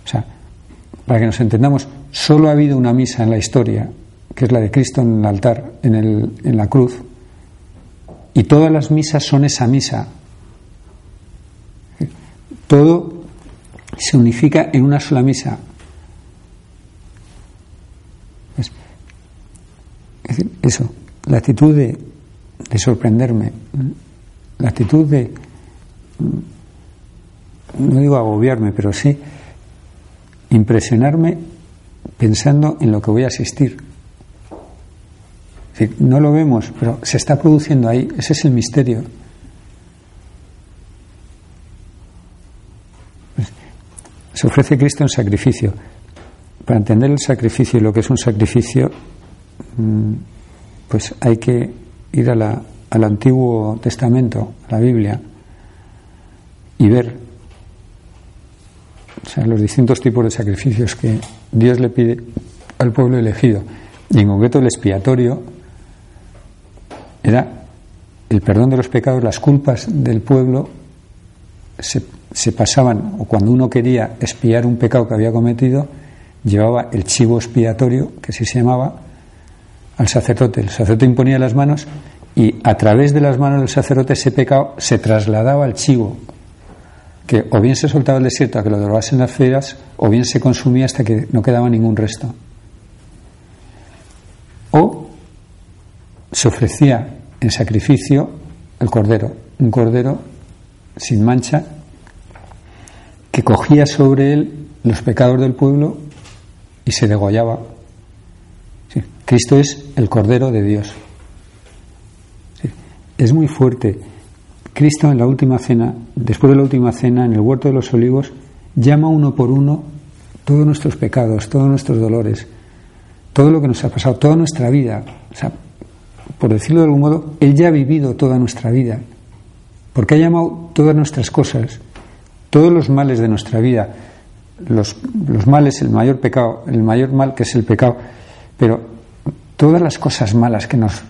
o 0.04 0.08
sea, 0.08 0.24
para 1.06 1.20
que 1.20 1.26
nos 1.26 1.40
entendamos, 1.40 1.88
solo 2.10 2.48
ha 2.48 2.52
habido 2.52 2.76
una 2.76 2.92
misa 2.92 3.22
en 3.22 3.30
la 3.30 3.38
historia, 3.38 3.90
que 4.34 4.44
es 4.44 4.52
la 4.52 4.60
de 4.60 4.70
Cristo 4.70 5.00
en 5.02 5.20
el 5.20 5.26
altar, 5.26 5.72
en, 5.82 5.94
el, 5.94 6.32
en 6.44 6.56
la 6.56 6.68
cruz, 6.68 6.98
y 8.34 8.44
todas 8.44 8.70
las 8.70 8.90
misas 8.90 9.24
son 9.24 9.44
esa 9.44 9.66
misa. 9.66 10.06
Todo 12.66 13.24
se 13.98 14.16
unifica 14.16 14.70
en 14.72 14.84
una 14.84 15.00
sola 15.00 15.22
misa. 15.22 15.58
Decir, 20.36 20.50
eso, 20.62 20.90
la 21.26 21.38
actitud 21.38 21.74
de, 21.74 21.98
de 22.70 22.78
sorprenderme, 22.78 23.52
la 24.58 24.68
actitud 24.68 25.06
de, 25.06 25.32
no 27.78 28.00
digo 28.00 28.16
agobiarme, 28.16 28.72
pero 28.72 28.92
sí 28.92 29.18
impresionarme 30.50 31.38
pensando 32.16 32.76
en 32.80 32.92
lo 32.92 33.00
que 33.00 33.10
voy 33.10 33.24
a 33.24 33.28
asistir. 33.28 33.76
no 35.98 36.20
lo 36.20 36.32
vemos, 36.32 36.72
pero 36.78 36.98
se 37.02 37.16
está 37.16 37.40
produciendo 37.40 37.88
ahí. 37.88 38.08
Ese 38.18 38.34
es 38.34 38.44
el 38.44 38.50
misterio. 38.50 39.02
Pues, 43.36 43.48
se 44.34 44.46
ofrece 44.46 44.76
Cristo 44.76 45.04
en 45.04 45.08
sacrificio. 45.08 45.72
Para 46.64 46.78
entender 46.78 47.10
el 47.10 47.18
sacrificio 47.18 47.78
y 47.78 47.82
lo 47.82 47.92
que 47.92 48.00
es 48.00 48.10
un 48.10 48.18
sacrificio, 48.18 48.90
pues 50.88 51.14
hay 51.20 51.36
que 51.36 51.70
ir 52.12 52.30
a 52.30 52.34
la, 52.34 52.62
al 52.90 53.04
Antiguo 53.04 53.78
Testamento, 53.80 54.54
a 54.68 54.72
la 54.72 54.80
Biblia, 54.80 55.20
y 56.78 56.88
ver 56.88 57.14
o 59.24 59.28
sea, 59.28 59.46
los 59.46 59.60
distintos 59.60 60.00
tipos 60.00 60.24
de 60.24 60.30
sacrificios 60.30 60.96
que 60.96 61.18
Dios 61.52 61.78
le 61.78 61.90
pide 61.90 62.16
al 62.78 62.92
pueblo 62.92 63.18
elegido. 63.18 63.62
Y 64.08 64.20
en 64.20 64.28
concreto 64.28 64.58
el 64.58 64.64
expiatorio 64.64 65.42
era 67.22 67.46
el 68.28 68.40
perdón 68.40 68.70
de 68.70 68.78
los 68.78 68.88
pecados, 68.88 69.22
las 69.22 69.38
culpas 69.38 69.86
del 69.88 70.22
pueblo 70.22 70.68
se, 71.78 72.02
se 72.32 72.52
pasaban, 72.52 73.16
o 73.18 73.24
cuando 73.24 73.52
uno 73.52 73.68
quería 73.68 74.16
expiar 74.20 74.64
un 74.66 74.76
pecado 74.76 75.06
que 75.06 75.14
había 75.14 75.32
cometido, 75.32 75.86
llevaba 76.44 76.88
el 76.92 77.04
chivo 77.04 77.38
expiatorio, 77.38 78.12
que 78.20 78.32
así 78.32 78.44
se 78.44 78.60
llamaba, 78.60 79.00
al 80.00 80.08
sacerdote. 80.08 80.62
El 80.62 80.70
sacerdote 80.70 81.04
imponía 81.04 81.38
las 81.38 81.54
manos 81.54 81.86
y 82.34 82.54
a 82.64 82.74
través 82.74 83.12
de 83.12 83.20
las 83.20 83.38
manos 83.38 83.60
del 83.60 83.68
sacerdote 83.68 84.14
ese 84.14 84.32
pecado 84.32 84.74
se 84.78 84.98
trasladaba 84.98 85.66
al 85.66 85.74
chivo, 85.74 86.16
que 87.26 87.44
o 87.50 87.60
bien 87.60 87.76
se 87.76 87.86
soltaba 87.86 88.16
el 88.16 88.24
desierto 88.24 88.58
a 88.58 88.62
que 88.62 88.70
lo 88.70 88.78
drogasen 88.78 89.18
las 89.18 89.30
fieras, 89.30 89.76
o 89.98 90.08
bien 90.08 90.24
se 90.24 90.40
consumía 90.40 90.86
hasta 90.86 91.04
que 91.04 91.28
no 91.32 91.42
quedaba 91.42 91.68
ningún 91.68 91.94
resto. 91.94 92.34
O 94.70 95.10
se 96.32 96.48
ofrecía 96.48 97.18
en 97.38 97.50
sacrificio 97.50 98.30
el 98.80 98.88
cordero, 98.88 99.36
un 99.58 99.70
cordero 99.70 100.18
sin 100.96 101.22
mancha, 101.22 101.62
que 103.30 103.44
cogía 103.44 103.84
sobre 103.84 104.32
él 104.32 104.66
los 104.82 105.02
pecados 105.02 105.38
del 105.42 105.52
pueblo 105.52 105.98
y 106.86 106.92
se 106.92 107.06
degollaba. 107.06 107.58
Cristo 109.30 109.60
es 109.60 109.84
el 109.94 110.08
cordero 110.08 110.50
de 110.50 110.60
Dios. 110.60 110.92
Es 113.16 113.32
muy 113.32 113.46
fuerte 113.46 113.96
Cristo 114.72 115.08
en 115.08 115.18
la 115.18 115.26
última 115.28 115.56
cena, 115.60 115.94
después 116.16 116.50
de 116.50 116.56
la 116.56 116.64
última 116.64 116.90
cena, 116.90 117.26
en 117.26 117.34
el 117.34 117.38
huerto 117.38 117.68
de 117.68 117.74
los 117.74 117.94
olivos, 117.94 118.32
llama 118.74 119.06
uno 119.06 119.36
por 119.36 119.52
uno 119.52 119.84
todos 120.42 120.66
nuestros 120.66 120.96
pecados, 120.96 121.48
todos 121.48 121.68
nuestros 121.68 122.00
dolores, 122.00 122.44
todo 123.32 123.52
lo 123.52 123.60
que 123.60 123.68
nos 123.68 123.84
ha 123.84 123.90
pasado, 123.90 124.16
toda 124.16 124.34
nuestra 124.34 124.68
vida. 124.68 125.04
O 125.30 125.36
sea, 125.36 125.52
por 126.36 126.50
decirlo 126.50 126.80
de 126.80 126.86
algún 126.86 127.00
modo, 127.00 127.34
Él 127.38 127.54
ya 127.54 127.68
ha 127.68 127.70
vivido 127.70 128.16
toda 128.16 128.36
nuestra 128.36 128.72
vida, 128.72 128.98
porque 129.92 130.16
ha 130.16 130.18
llamado 130.18 130.70
todas 130.72 130.96
nuestras 130.96 131.30
cosas, 131.30 131.78
todos 132.50 132.72
los 132.72 132.90
males 132.90 133.20
de 133.20 133.28
nuestra 133.28 133.60
vida, 133.60 133.94
los, 134.66 134.96
los 135.28 135.46
males, 135.46 135.80
el 135.82 135.90
mayor 135.90 136.18
pecado, 136.18 136.64
el 136.66 136.82
mayor 136.82 137.12
mal 137.12 137.32
que 137.36 137.44
es 137.44 137.54
el 137.54 137.62
pecado, 137.62 137.96
pero 138.58 138.89
todas 139.60 139.82
las 139.82 139.98
cosas 139.98 140.34
malas 140.34 140.66
que 140.66 140.78
nos, 140.78 141.02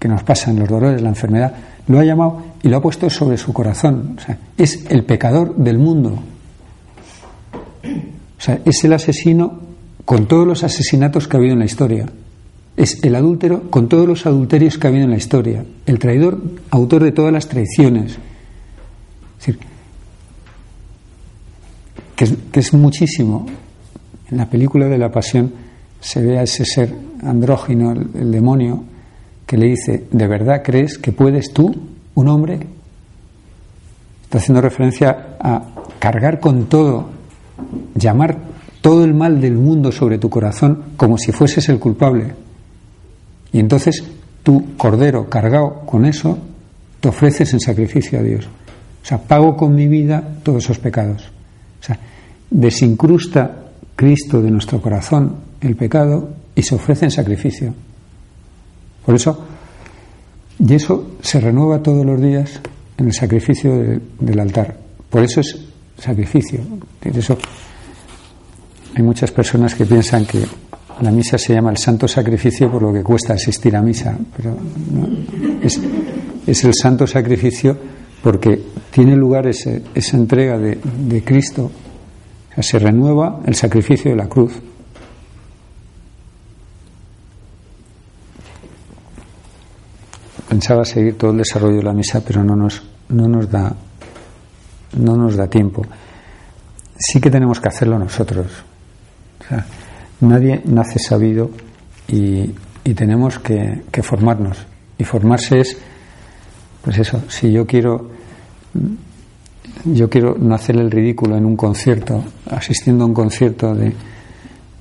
que 0.00 0.08
nos 0.08 0.24
pasan, 0.24 0.58
los 0.58 0.68
dolores, 0.68 1.00
la 1.00 1.10
enfermedad, 1.10 1.54
lo 1.86 2.00
ha 2.00 2.04
llamado 2.04 2.42
y 2.60 2.68
lo 2.68 2.78
ha 2.78 2.82
puesto 2.82 3.08
sobre 3.08 3.38
su 3.38 3.52
corazón. 3.52 4.16
O 4.18 4.20
sea, 4.20 4.36
es 4.58 4.86
el 4.90 5.04
pecador 5.04 5.54
del 5.54 5.78
mundo. 5.78 6.18
O 7.84 8.40
sea, 8.40 8.58
es 8.64 8.82
el 8.82 8.94
asesino 8.94 9.60
con 10.04 10.26
todos 10.26 10.44
los 10.44 10.64
asesinatos 10.64 11.28
que 11.28 11.36
ha 11.36 11.38
habido 11.38 11.52
en 11.52 11.60
la 11.60 11.66
historia. 11.66 12.06
Es 12.76 13.04
el 13.04 13.14
adúltero 13.14 13.70
con 13.70 13.88
todos 13.88 14.08
los 14.08 14.26
adulterios 14.26 14.76
que 14.76 14.88
ha 14.88 14.90
habido 14.90 15.04
en 15.04 15.12
la 15.12 15.16
historia. 15.16 15.64
El 15.86 16.00
traidor, 16.00 16.42
autor 16.70 17.04
de 17.04 17.12
todas 17.12 17.32
las 17.32 17.46
traiciones. 17.46 18.18
Es 19.38 19.46
decir, 19.46 19.58
que 22.16 22.24
es, 22.24 22.34
que 22.50 22.58
es 22.58 22.74
muchísimo. 22.74 23.46
En 24.32 24.38
la 24.38 24.50
película 24.50 24.88
de 24.88 24.98
la 24.98 25.12
Pasión 25.12 25.52
se 26.04 26.20
ve 26.20 26.38
a 26.38 26.42
ese 26.42 26.66
ser 26.66 26.94
andrógino, 27.22 27.92
el 27.92 28.30
demonio, 28.30 28.84
que 29.46 29.56
le 29.56 29.68
dice, 29.68 30.04
¿de 30.10 30.28
verdad 30.28 30.60
crees 30.62 30.98
que 30.98 31.12
puedes 31.12 31.50
tú, 31.54 31.74
un 32.14 32.28
hombre? 32.28 32.60
Está 34.24 34.36
haciendo 34.36 34.60
referencia 34.60 35.36
a 35.40 35.62
cargar 35.98 36.40
con 36.40 36.66
todo, 36.66 37.08
llamar 37.94 38.36
todo 38.82 39.02
el 39.02 39.14
mal 39.14 39.40
del 39.40 39.54
mundo 39.54 39.90
sobre 39.90 40.18
tu 40.18 40.28
corazón 40.28 40.92
como 40.98 41.16
si 41.16 41.32
fueses 41.32 41.70
el 41.70 41.78
culpable. 41.78 42.34
Y 43.50 43.58
entonces 43.58 44.04
tú, 44.42 44.76
cordero, 44.76 45.30
cargado 45.30 45.86
con 45.86 46.04
eso, 46.04 46.36
te 47.00 47.08
ofreces 47.08 47.50
en 47.54 47.60
sacrificio 47.60 48.18
a 48.18 48.22
Dios. 48.22 48.44
O 48.44 49.06
sea, 49.06 49.22
pago 49.22 49.56
con 49.56 49.74
mi 49.74 49.88
vida 49.88 50.22
todos 50.42 50.64
esos 50.64 50.78
pecados. 50.78 51.30
O 51.80 51.82
sea, 51.82 51.98
desincrusta 52.50 53.63
Cristo 53.96 54.42
de 54.42 54.50
nuestro 54.50 54.80
corazón 54.80 55.36
el 55.60 55.76
pecado 55.76 56.30
y 56.54 56.62
se 56.62 56.74
ofrece 56.74 57.06
en 57.06 57.10
sacrificio. 57.10 57.74
Por 59.04 59.14
eso, 59.14 59.44
y 60.58 60.74
eso 60.74 61.16
se 61.20 61.40
renueva 61.40 61.82
todos 61.82 62.04
los 62.04 62.20
días 62.20 62.60
en 62.96 63.06
el 63.06 63.12
sacrificio 63.12 64.00
del 64.18 64.40
altar. 64.40 64.76
Por 65.10 65.22
eso 65.22 65.40
es 65.40 65.58
sacrificio. 65.98 66.60
De 67.02 67.18
eso 67.18 67.36
hay 68.94 69.02
muchas 69.02 69.30
personas 69.30 69.74
que 69.74 69.84
piensan 69.84 70.24
que 70.24 70.44
la 71.00 71.10
misa 71.10 71.36
se 71.36 71.54
llama 71.54 71.70
el 71.70 71.76
santo 71.76 72.06
sacrificio 72.06 72.70
por 72.70 72.82
lo 72.82 72.92
que 72.92 73.02
cuesta 73.02 73.34
asistir 73.34 73.74
a 73.74 73.82
misa, 73.82 74.16
pero 74.36 74.56
es, 75.60 75.80
es, 76.46 76.64
el 76.64 76.72
santo 76.72 77.04
sacrificio 77.04 77.76
porque 78.22 78.62
tiene 78.92 79.16
lugar 79.16 79.48
ese, 79.48 79.82
esa 79.92 80.16
entrega 80.16 80.56
de 80.56 81.24
Cristo, 81.24 81.70
se 82.62 82.78
renueva 82.78 83.40
el 83.46 83.54
sacrificio 83.54 84.10
de 84.10 84.16
la 84.16 84.28
cruz. 84.28 84.52
pensaba 90.54 90.84
seguir 90.84 91.18
todo 91.18 91.32
el 91.32 91.38
desarrollo 91.38 91.78
de 91.78 91.82
la 91.82 91.92
misa, 91.92 92.22
pero 92.24 92.44
no 92.44 92.54
nos, 92.54 92.80
no 93.08 93.26
nos 93.26 93.50
da 93.50 93.74
no 94.96 95.16
nos 95.16 95.36
da 95.36 95.48
tiempo. 95.48 95.82
Sí 96.96 97.20
que 97.20 97.30
tenemos 97.30 97.60
que 97.60 97.68
hacerlo 97.68 97.98
nosotros. 97.98 98.46
nadie 100.20 100.62
nace 100.64 100.98
sabido 101.00 101.50
y, 102.06 102.54
y 102.84 102.94
tenemos 102.94 103.40
que, 103.40 103.82
que, 103.90 104.02
formarnos. 104.02 104.58
Y 104.96 105.04
formarse 105.04 105.60
es, 105.60 105.76
pues 106.82 106.98
eso, 106.98 107.22
si 107.28 107.50
yo 107.50 107.66
quiero, 107.66 108.10
yo 109.84 110.08
quiero 110.08 110.36
no 110.38 110.54
hacer 110.54 110.76
el 110.76 110.90
ridículo 110.90 111.36
en 111.36 111.44
un 111.44 111.56
concierto, 111.56 112.22
asistiendo 112.50 113.04
a 113.04 113.06
un 113.06 113.14
concierto 113.14 113.74
de, 113.74 113.92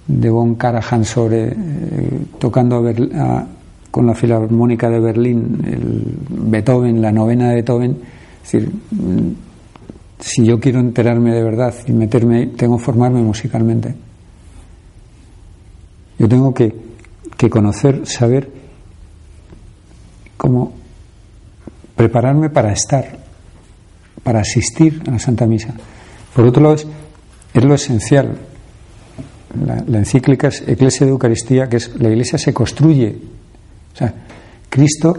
de 0.07 0.29
Von 0.29 0.55
Karajan 0.55 1.05
sobre, 1.05 1.49
eh, 1.49 1.55
tocando 2.39 2.77
a, 2.77 2.91
a 3.21 3.47
con 3.93 4.07
la 4.07 4.15
Filarmónica 4.15 4.89
de 4.89 4.99
Berlín, 4.99 5.61
el 5.67 6.17
Beethoven, 6.49 6.99
la 6.99 7.11
novena 7.11 7.49
de 7.49 7.55
Beethoven. 7.57 7.95
Decir, 8.41 8.71
si 10.17 10.43
yo 10.43 10.59
quiero 10.59 10.79
enterarme 10.79 11.31
de 11.31 11.43
verdad 11.43 11.75
y 11.85 11.91
meterme, 11.91 12.47
tengo 12.47 12.79
que 12.79 12.83
formarme 12.85 13.21
musicalmente. 13.21 13.93
Yo 16.17 16.27
tengo 16.27 16.51
que, 16.55 16.73
que 17.37 17.51
conocer, 17.51 18.07
saber 18.07 18.49
cómo 20.37 20.73
prepararme 21.95 22.49
para 22.49 22.71
estar, 22.71 23.19
para 24.23 24.39
asistir 24.39 25.01
a 25.07 25.11
la 25.11 25.19
Santa 25.19 25.45
Misa. 25.45 25.73
Por 26.33 26.45
otro 26.45 26.63
lado, 26.63 26.75
es, 26.75 26.87
es 27.53 27.63
lo 27.63 27.75
esencial. 27.75 28.37
La, 29.65 29.99
encíclica 29.99 30.47
es 30.47 30.63
Iglesia 30.67 31.05
de 31.05 31.11
Eucaristía, 31.11 31.69
que 31.69 31.77
es 31.77 31.99
la 31.99 32.09
Iglesia 32.09 32.39
se 32.39 32.53
construye. 32.53 33.15
O 33.93 33.97
sea, 33.97 34.13
Cristo 34.69 35.15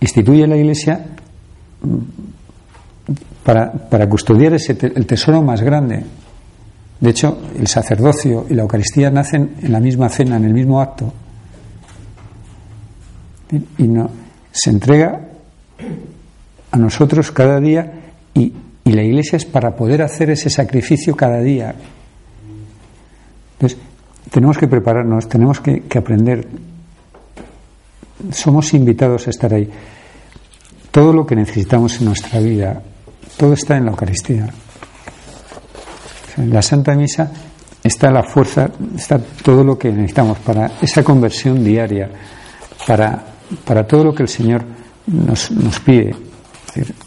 instituye 0.00 0.46
la 0.46 0.56
Iglesia 0.56 1.04
para, 3.44 3.70
para 3.72 4.08
custodiar 4.08 4.54
ese 4.54 4.76
el 4.80 5.06
tesoro 5.06 5.42
más 5.42 5.60
grande. 5.60 6.04
De 7.00 7.10
hecho, 7.10 7.38
el 7.58 7.66
sacerdocio 7.66 8.46
y 8.48 8.54
la 8.54 8.62
Eucaristía 8.62 9.10
nacen 9.10 9.56
en 9.60 9.72
la 9.72 9.80
misma 9.80 10.08
cena, 10.08 10.36
en 10.36 10.44
el 10.44 10.54
mismo 10.54 10.80
acto. 10.80 11.12
Y 13.78 13.86
no, 13.86 14.10
se 14.50 14.70
entrega 14.70 15.20
a 16.70 16.78
nosotros 16.78 17.30
cada 17.30 17.60
día 17.60 17.95
y, 18.36 18.52
la 18.84 19.02
Iglesia 19.02 19.36
es 19.36 19.44
para 19.44 19.74
poder 19.74 20.00
hacer 20.00 20.30
ese 20.30 20.48
sacrificio 20.48 21.16
cada 21.16 21.40
día. 21.40 21.74
Entonces, 23.54 23.78
tenemos 24.30 24.56
que 24.56 24.68
prepararnos, 24.68 25.28
tenemos 25.28 25.60
que, 25.60 25.80
que 25.80 25.98
aprender. 25.98 26.46
Somos 28.30 28.72
invitados 28.74 29.26
a 29.26 29.30
estar 29.30 29.52
ahí. 29.52 29.68
Todo 30.92 31.12
lo 31.12 31.26
que 31.26 31.34
necesitamos 31.34 31.98
en 31.98 32.06
nuestra 32.06 32.38
vida, 32.38 32.80
todo 33.36 33.54
está 33.54 33.76
en 33.76 33.86
la 33.86 33.90
Eucaristía. 33.90 34.48
En 36.36 36.52
la 36.52 36.62
Santa 36.62 36.94
Misa 36.94 37.32
está 37.82 38.10
la 38.10 38.22
fuerza, 38.22 38.70
está 38.96 39.18
todo 39.18 39.64
lo 39.64 39.76
que 39.76 39.90
necesitamos 39.90 40.38
para 40.38 40.72
esa 40.80 41.02
conversión 41.02 41.64
diaria, 41.64 42.08
para, 42.86 43.20
para 43.64 43.86
todo 43.86 44.04
lo 44.04 44.14
que 44.14 44.22
el 44.22 44.28
Señor 44.28 44.64
nos, 45.06 45.50
nos 45.50 45.80
pide. 45.80 46.25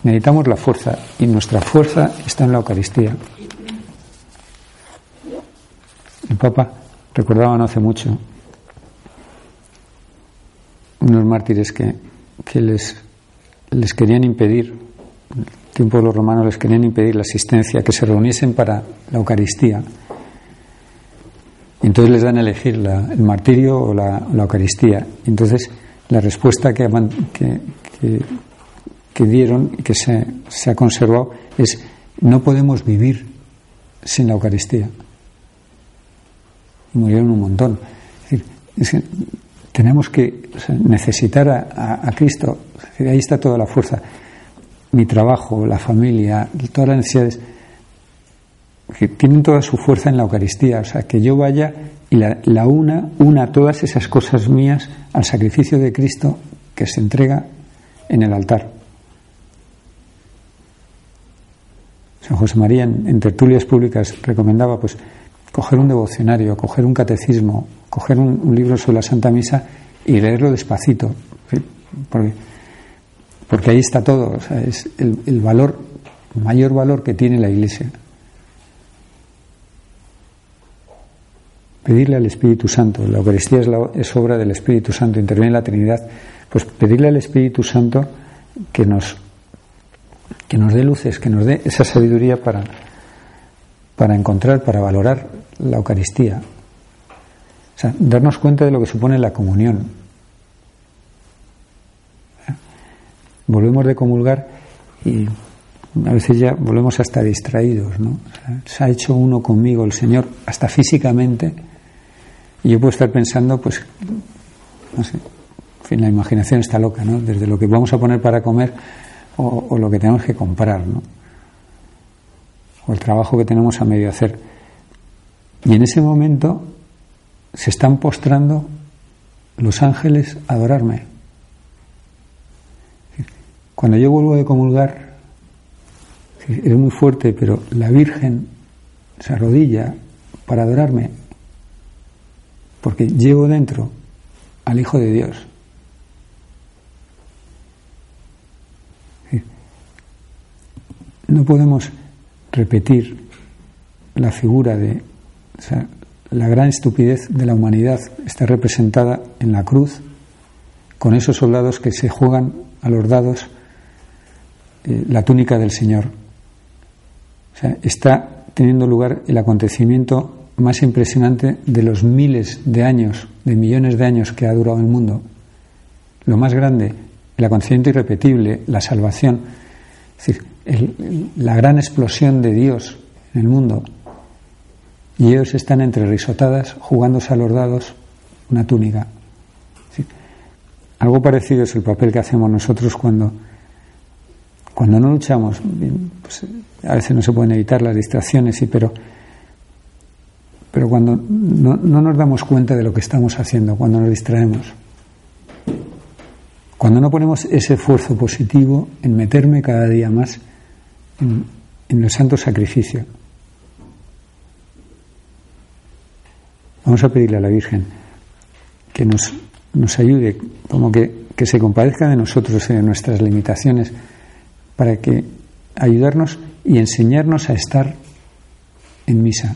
Necesitamos 0.03 0.47
la 0.47 0.55
fuerza 0.55 0.97
y 1.19 1.27
nuestra 1.27 1.61
fuerza 1.61 2.15
está 2.25 2.45
en 2.45 2.51
la 2.51 2.57
Eucaristía. 2.59 3.15
El 6.29 6.35
Papa 6.35 6.71
recordaba 7.13 7.57
no 7.57 7.63
hace 7.63 7.79
mucho 7.79 8.17
unos 11.01 11.25
mártires 11.25 11.71
que, 11.71 11.95
que 12.45 12.61
les, 12.61 12.95
les 13.71 13.93
querían 13.93 14.23
impedir 14.23 14.89
tiempo 15.79 15.97
de 15.97 16.03
los 16.03 16.13
romanos 16.13 16.43
les 16.43 16.57
querían 16.57 16.83
impedir 16.83 17.15
la 17.15 17.21
asistencia, 17.21 17.81
que 17.81 17.93
se 17.93 18.05
reuniesen 18.05 18.53
para 18.53 18.83
la 19.11 19.17
Eucaristía. 19.17 19.81
Entonces 21.81 22.11
les 22.11 22.21
dan 22.21 22.37
a 22.37 22.41
elegir 22.41 22.75
el 22.75 23.21
martirio 23.21 23.79
o 23.79 23.93
la, 23.93 24.27
Eucaristía. 24.37 25.07
Entonces 25.25 25.71
la 26.09 26.19
respuesta 26.19 26.73
que, 26.73 26.89
que, 27.31 28.19
dieron 29.25 29.71
y 29.77 29.83
que 29.83 29.93
se, 29.93 30.25
ha 30.69 30.75
conservado 30.75 31.31
es 31.57 31.79
no 32.21 32.41
podemos 32.41 32.83
vivir 32.83 33.25
sin 34.03 34.27
la 34.27 34.33
Eucaristía. 34.33 34.89
Y 36.93 36.97
murieron 36.97 37.29
un 37.31 37.39
montón. 37.39 37.79
Tenemos 39.71 40.09
que 40.09 40.49
necesitar 40.83 41.49
a, 41.49 42.11
Cristo. 42.15 42.57
ahí 42.99 43.19
está 43.19 43.39
toda 43.39 43.57
la 43.57 43.65
fuerza 43.65 44.01
mi 44.91 45.05
trabajo, 45.05 45.65
la 45.65 45.77
familia, 45.77 46.47
todas 46.71 46.89
las 46.89 46.97
necesidades, 46.97 47.39
que 48.97 49.07
tienen 49.07 49.43
toda 49.43 49.61
su 49.61 49.77
fuerza 49.77 50.09
en 50.09 50.17
la 50.17 50.23
Eucaristía. 50.23 50.79
O 50.79 50.85
sea, 50.85 51.03
que 51.03 51.21
yo 51.21 51.37
vaya 51.37 51.73
y 52.09 52.15
la, 52.15 52.67
una, 52.67 53.09
una 53.19 53.51
todas 53.51 53.83
esas 53.83 54.07
cosas 54.07 54.49
mías 54.49 54.89
al 55.13 55.23
sacrificio 55.23 55.77
de 55.77 55.93
Cristo 55.93 56.39
que 56.73 56.87
se 56.87 57.01
entrega 57.01 57.45
en 58.07 58.23
el 58.23 58.33
altar. 58.33 58.78
San 62.21 62.37
José 62.37 62.57
María 62.57 62.83
en, 62.83 63.19
tertulias 63.19 63.65
públicas 63.65 64.15
recomendaba 64.21 64.79
pues 64.79 64.97
coger 65.51 65.79
un 65.79 65.87
devocionario, 65.87 66.55
coger 66.55 66.85
un 66.85 66.93
catecismo, 66.93 67.67
coger 67.89 68.19
un, 68.19 68.53
libro 68.53 68.77
sobre 68.77 68.95
la 68.95 69.01
Santa 69.01 69.31
Misa 69.31 69.63
y 70.05 70.19
leerlo 70.19 70.51
despacito. 70.51 71.13
Porque 72.09 72.33
porque 73.49 73.71
ahí 73.71 73.79
está 73.79 74.03
todo, 74.03 74.37
es 74.67 74.87
el, 74.99 75.41
valor, 75.41 75.79
mayor 76.35 76.71
valor 76.71 77.01
que 77.01 77.15
tiene 77.15 77.39
la 77.39 77.49
Iglesia. 77.49 77.89
Pedirle 81.83 82.17
al 82.17 82.27
Espíritu 82.27 82.67
Santo, 82.67 83.07
la 83.07 83.17
Eucaristía 83.17 83.61
es, 83.61 83.67
es 83.95 84.15
obra 84.15 84.37
del 84.37 84.51
Espíritu 84.51 84.93
Santo, 84.93 85.19
interviene 85.19 85.51
la 85.51 85.63
Trinidad, 85.63 86.07
pues 86.47 86.63
pedirle 86.63 87.07
al 87.07 87.17
Espíritu 87.17 87.63
Santo 87.63 88.05
que 88.71 88.85
nos, 88.85 89.17
que 90.49 90.57
nos 90.57 90.73
dé 90.73 90.83
luces, 90.83 91.19
que 91.19 91.29
nos 91.29 91.45
dé 91.45 91.61
esa 91.63 91.85
sabiduría 91.85 92.41
para, 92.41 92.63
para 93.95 94.15
encontrar, 94.15 94.63
para 94.63 94.81
valorar 94.81 95.27
la 95.59 95.77
Eucaristía. 95.77 96.41
O 96.41 97.79
sea, 97.79 97.93
darnos 97.99 98.39
cuenta 98.39 98.65
de 98.65 98.71
lo 98.71 98.79
que 98.79 98.87
supone 98.87 99.17
la 99.19 99.31
comunión, 99.31 99.87
volvemos 103.47 103.85
de 103.85 103.95
comulgar 103.95 104.47
y 105.05 105.25
a 106.05 106.13
veces 106.13 106.39
ya 106.39 106.53
volvemos 106.53 106.99
hasta 106.99 107.21
distraídos, 107.21 107.99
¿no? 107.99 108.19
se 108.65 108.83
ha 108.83 108.89
hecho 108.89 109.15
uno 109.15 109.41
conmigo 109.41 109.85
el 109.85 109.93
Señor, 109.93 110.27
hasta 110.45 110.67
físicamente, 110.67 111.53
y 112.63 112.69
yo 112.69 112.79
puedo 112.79 112.89
estar 112.89 113.09
pensando, 113.11 113.59
pues, 113.61 113.81
no 114.97 115.03
sé, 115.03 115.15
en 115.15 115.85
fin, 115.85 116.01
la 116.01 116.09
imaginación 116.09 116.59
está 116.59 116.77
loca, 116.77 117.03
¿no? 117.05 117.19
Desde 117.19 117.47
lo 117.47 117.57
que 117.57 117.65
vamos 117.65 117.91
a 117.93 117.97
poner 117.97 118.21
para 118.21 118.41
comer 118.41 118.73
o, 119.41 119.77
lo 119.77 119.89
que 119.89 119.99
tenemos 119.99 120.23
que 120.23 120.35
comprar. 120.35 120.83
O 122.85 122.93
el 122.93 122.99
trabajo 122.99 123.37
que 123.37 123.45
tenemos 123.45 123.79
a 123.79 123.85
medio 123.85 124.09
hacer. 124.09 124.37
Y 125.63 125.75
en 125.75 125.83
ese 125.83 126.01
momento 126.01 126.61
se 127.53 127.69
están 127.69 127.97
postrando 127.97 128.67
los 129.57 129.81
ángeles 129.81 130.37
a 130.47 130.53
adorarme. 130.53 131.03
Cuando 133.75 133.97
yo 133.97 134.11
vuelvo 134.11 134.35
de 134.35 134.43
comulgar, 134.43 135.15
es 136.47 136.75
muy 136.75 136.91
fuerte, 136.91 137.31
pero 137.31 137.63
la 137.71 137.89
Virgen 137.89 138.47
se 139.19 139.33
arrodilla 139.33 139.95
para 140.45 140.63
adorarme, 140.63 141.11
porque 142.81 143.07
llevo 143.07 143.47
dentro 143.47 143.89
al 144.65 144.79
Hijo 144.79 144.99
de 144.99 145.11
Dios. 145.11 145.48
No 151.29 151.43
podemos 151.43 151.91
repetir 152.51 153.17
la 154.15 154.31
figura 154.31 154.75
de 154.75 155.01
la 156.31 156.47
gran 156.47 156.69
estupidez 156.69 157.27
de 157.29 157.45
la 157.45 157.53
humanidad 157.53 157.99
está 158.25 158.45
representada 158.45 159.21
en 159.39 159.51
la 159.51 159.63
cruz 159.63 160.01
con 160.97 161.13
esos 161.13 161.37
soldados 161.37 161.79
que 161.79 161.91
se 161.91 162.09
juegan 162.09 162.53
a 162.81 162.89
los 162.89 163.07
dados 163.07 163.45
eh, 164.85 165.05
la 165.07 165.23
túnica 165.23 165.59
del 165.59 165.71
Señor. 165.71 166.05
O 166.05 167.57
sea, 167.59 167.77
está 167.83 168.45
teniendo 168.55 168.87
lugar 168.87 169.21
el 169.27 169.37
acontecimiento 169.37 170.47
más 170.57 170.81
impresionante 170.81 171.57
de 171.65 171.83
los 171.83 172.03
miles 172.03 172.61
de 172.65 172.83
años, 172.83 173.27
de 173.45 173.55
millones 173.55 173.97
de 173.97 174.05
años 174.05 174.33
que 174.33 174.47
ha 174.47 174.53
durado 174.53 174.79
el 174.79 174.85
mundo. 174.85 175.21
Lo 176.25 176.37
más 176.37 176.53
grande, 176.53 176.93
el 177.37 177.45
acontecimiento 177.45 177.89
irrepetible, 177.91 178.61
la 178.67 178.81
salvación, 178.81 179.41
la 181.35 181.55
gran 181.55 181.77
explosión 181.77 182.41
de 182.41 182.53
Dios 182.53 182.97
en 183.33 183.41
el 183.41 183.47
mundo. 183.47 183.83
Y 185.17 185.27
ellos 185.27 185.53
están 185.53 185.81
entre 185.81 186.05
risotadas, 186.05 186.75
jugándose 186.79 187.33
a 187.33 187.37
los 187.37 187.51
dados 187.51 187.93
una 188.49 188.65
túnica. 188.65 189.07
algo 190.99 191.21
parecido 191.21 191.63
es 191.63 191.75
el 191.75 191.81
papel 191.81 192.11
que 192.11 192.19
hacemos 192.19 192.49
nosotros 192.49 192.95
cuando 192.95 193.31
cuando 194.79 194.97
no 194.97 195.11
luchamos, 195.11 195.61
pues, 196.21 196.45
a 196.83 196.95
veces 196.95 197.13
no 197.13 197.21
se 197.21 197.33
pueden 197.33 197.51
evitar 197.51 197.81
las 197.81 197.93
distracciones, 197.93 198.55
sí, 198.55 198.65
pero, 198.65 198.93
pero 200.71 200.87
cuando 200.87 201.17
no, 201.17 201.75
nos 201.75 202.17
damos 202.17 202.45
cuenta 202.45 202.77
de 202.77 202.83
lo 202.83 202.93
que 202.93 203.01
estamos 203.01 203.37
haciendo, 203.37 203.75
cuando 203.75 203.99
nos 203.99 204.09
distraemos, 204.09 204.71
cuando 206.77 207.01
no 207.01 207.11
ponemos 207.11 207.43
ese 207.43 207.73
esfuerzo 207.73 208.15
positivo 208.15 208.87
en 209.01 209.17
meterme 209.17 209.61
cada 209.61 209.85
día 209.89 210.09
más 210.09 210.39
en, 211.21 211.45
el 211.89 212.09
santo 212.09 212.37
sacrificio. 212.37 213.05
Vamos 216.85 217.03
a 217.03 217.09
pedirle 217.09 217.37
a 217.37 217.41
la 217.41 217.49
Virgen 217.49 217.85
que 218.93 219.05
nos, 219.05 219.33
nos 219.73 219.99
ayude, 219.99 220.37
como 220.67 220.91
que, 220.91 221.27
se 221.45 221.59
compadezca 221.59 222.09
de 222.09 222.17
nosotros 222.17 222.69
y 222.69 222.73
de 222.73 222.81
nuestras 222.81 223.21
limitaciones 223.21 223.93
para 224.75 224.97
que 224.97 225.23
ayudarnos 225.75 226.37
y 226.65 226.77
enseñarnos 226.77 227.49
a 227.49 227.53
estar 227.53 227.95
en 229.07 229.23
misa. 229.23 229.55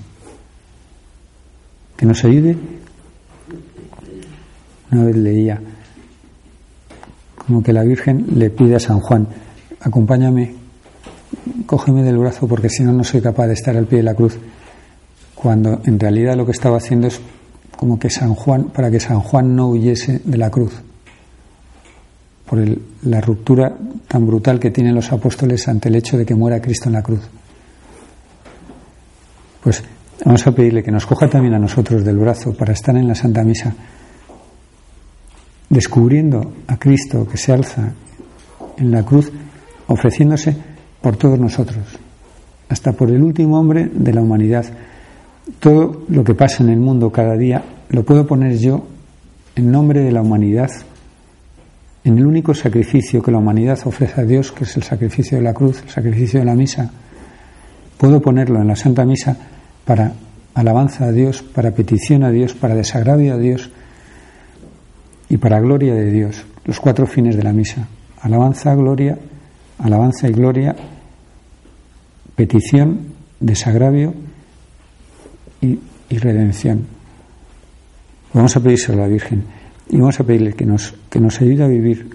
Que 1.98 2.06
nos 2.06 2.24
ayude. 2.24 2.56
Una 4.92 5.04
vez 5.04 5.18
leía 5.18 5.62
como 7.46 7.62
que 7.62 7.74
la 7.74 7.84
Virgen 7.84 8.26
le 8.36 8.50
pide 8.50 8.76
a 8.76 8.80
San 8.80 9.00
Juan, 9.00 9.28
acompáñame, 9.82 10.56
cógeme 11.66 12.04
del 12.04 12.18
brazo 12.18 12.48
porque 12.48 12.70
si 12.70 12.84
no 12.84 12.94
no 12.94 13.04
soy 13.04 13.22
capaz 13.22 13.48
de 13.48 13.54
estar 13.54 13.76
al 13.76 13.86
pie 13.86 14.00
de 14.00 14.04
la 14.04 14.16
cruz. 14.16 14.38
Cuando 15.36 15.82
en 15.86 16.00
realidad 16.00 16.36
lo 16.36 16.46
que 16.46 16.52
estaba 16.52 16.78
haciendo 16.78 17.08
es 17.08 17.20
como 17.76 18.00
que 18.00 18.10
San 18.10 18.34
Juan, 18.34 18.66
para 18.66 18.90
que 18.90 19.00
San 19.00 19.20
Juan 19.20 19.56
no 19.56 19.70
huyese 19.70 20.22
de 20.24 20.38
la 20.38 20.50
cruz, 20.50 20.74
por 22.46 22.60
la 23.04 23.20
ruptura 23.20 23.76
tan 24.08 24.26
brutal 24.26 24.60
que 24.60 24.72
tienen 24.72 24.96
los 24.96 25.12
apóstoles 25.12 25.68
ante 25.68 25.90
el 25.90 25.96
hecho 25.96 26.18
de 26.18 26.26
que 26.26 26.36
muera 26.36 26.62
Cristo 26.62 26.88
en 26.88 26.94
la 26.94 27.02
cruz. 27.02 27.22
Pues 29.64 29.84
vamos 30.24 30.46
a 30.46 30.52
pedirle 30.52 30.84
que 30.84 30.92
nos 30.92 31.06
coja 31.06 31.28
también 31.28 31.56
a 31.56 31.60
nosotros 31.60 32.04
del 32.04 32.18
brazo 32.18 32.54
para 32.54 32.74
estar 32.74 32.96
en 32.96 33.08
la 33.08 33.16
Santa 33.16 33.44
Misa, 33.44 33.74
descubriendo 35.70 36.54
a 36.68 36.78
Cristo 36.78 37.28
que 37.28 37.38
se 37.38 37.52
alza 37.52 37.92
en 38.78 38.92
la 38.92 39.04
cruz, 39.04 39.32
ofreciéndose 39.88 40.73
por 41.04 41.18
todos 41.18 41.38
nosotros, 41.38 41.84
hasta 42.70 42.94
por 42.94 43.12
el 43.12 43.22
último 43.22 43.60
hombre 43.60 43.90
de 43.94 44.14
la 44.14 44.22
humanidad. 44.22 44.66
Todo 45.60 46.04
lo 46.08 46.24
que 46.24 46.34
pasa 46.34 46.64
en 46.64 46.70
el 46.70 46.80
mundo 46.80 47.12
cada 47.12 47.36
día 47.36 47.62
lo 47.90 48.04
puedo 48.04 48.26
poner 48.26 48.58
yo 48.58 48.86
en 49.58 49.70
nombre 49.70 50.00
de 50.00 50.14
la 50.14 50.22
humanidad, 50.22 50.72
en 52.06 52.18
el 52.18 52.26
único 52.26 52.54
sacrificio 52.54 53.22
que 53.22 53.32
la 53.32 53.40
humanidad 53.40 53.80
ofrece 53.84 54.22
a 54.22 54.24
Dios, 54.24 54.54
que 54.54 54.64
es 54.64 54.78
el 54.78 54.84
sacrificio 54.84 55.38
de 55.38 55.44
la 55.44 55.54
cruz, 55.54 55.84
el 55.84 55.90
sacrificio 55.90 56.40
de 56.40 56.46
la 56.46 56.56
misa. 56.56 56.90
Puedo 57.98 58.22
ponerlo 58.22 58.62
en 58.62 58.68
la 58.68 58.76
Santa 58.78 59.06
Misa 59.06 59.36
para 59.84 60.14
alabanza 60.54 61.06
a 61.06 61.12
Dios, 61.12 61.42
para 61.42 61.72
petición 61.72 62.24
a 62.24 62.32
Dios, 62.32 62.54
para 62.54 62.76
desagravio 62.76 63.34
a 63.34 63.38
Dios 63.38 63.70
y 65.28 65.36
para 65.36 65.60
gloria 65.60 65.94
de 65.96 66.12
Dios. 66.12 66.46
Los 66.64 66.80
cuatro 66.80 67.06
fines 67.08 67.36
de 67.36 67.44
la 67.44 67.52
misa. 67.52 67.88
Alabanza, 68.22 68.74
gloria, 68.74 69.18
alabanza 69.80 70.30
y 70.30 70.32
gloria, 70.32 70.76
petición, 72.36 73.00
desagravio 73.40 74.14
y, 75.62 75.80
redención. 76.10 76.86
Vamos 78.34 78.56
a 78.56 78.60
pedírselo 78.60 79.00
a 79.00 79.08
la 79.08 79.08
Virgen 79.08 79.44
y 79.90 79.98
vamos 79.98 80.20
a 80.20 80.24
pedirle 80.24 80.54
que 80.54 80.66
nos, 80.66 80.94
que 81.10 81.20
nos 81.20 81.42
ayude 81.42 81.64
a 81.64 81.68
vivir 81.68 82.08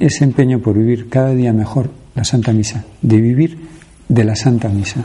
ese 0.00 0.24
empeño 0.24 0.60
por 0.60 0.78
vivir 0.78 1.10
cada 1.10 1.34
día 1.34 1.52
mejor 1.52 1.90
la 2.14 2.24
Santa 2.24 2.52
Misa, 2.52 2.84
de 3.02 3.20
vivir 3.20 3.58
de 4.08 4.24
la 4.24 4.36
Santa 4.36 4.68
Misa. 4.68 5.04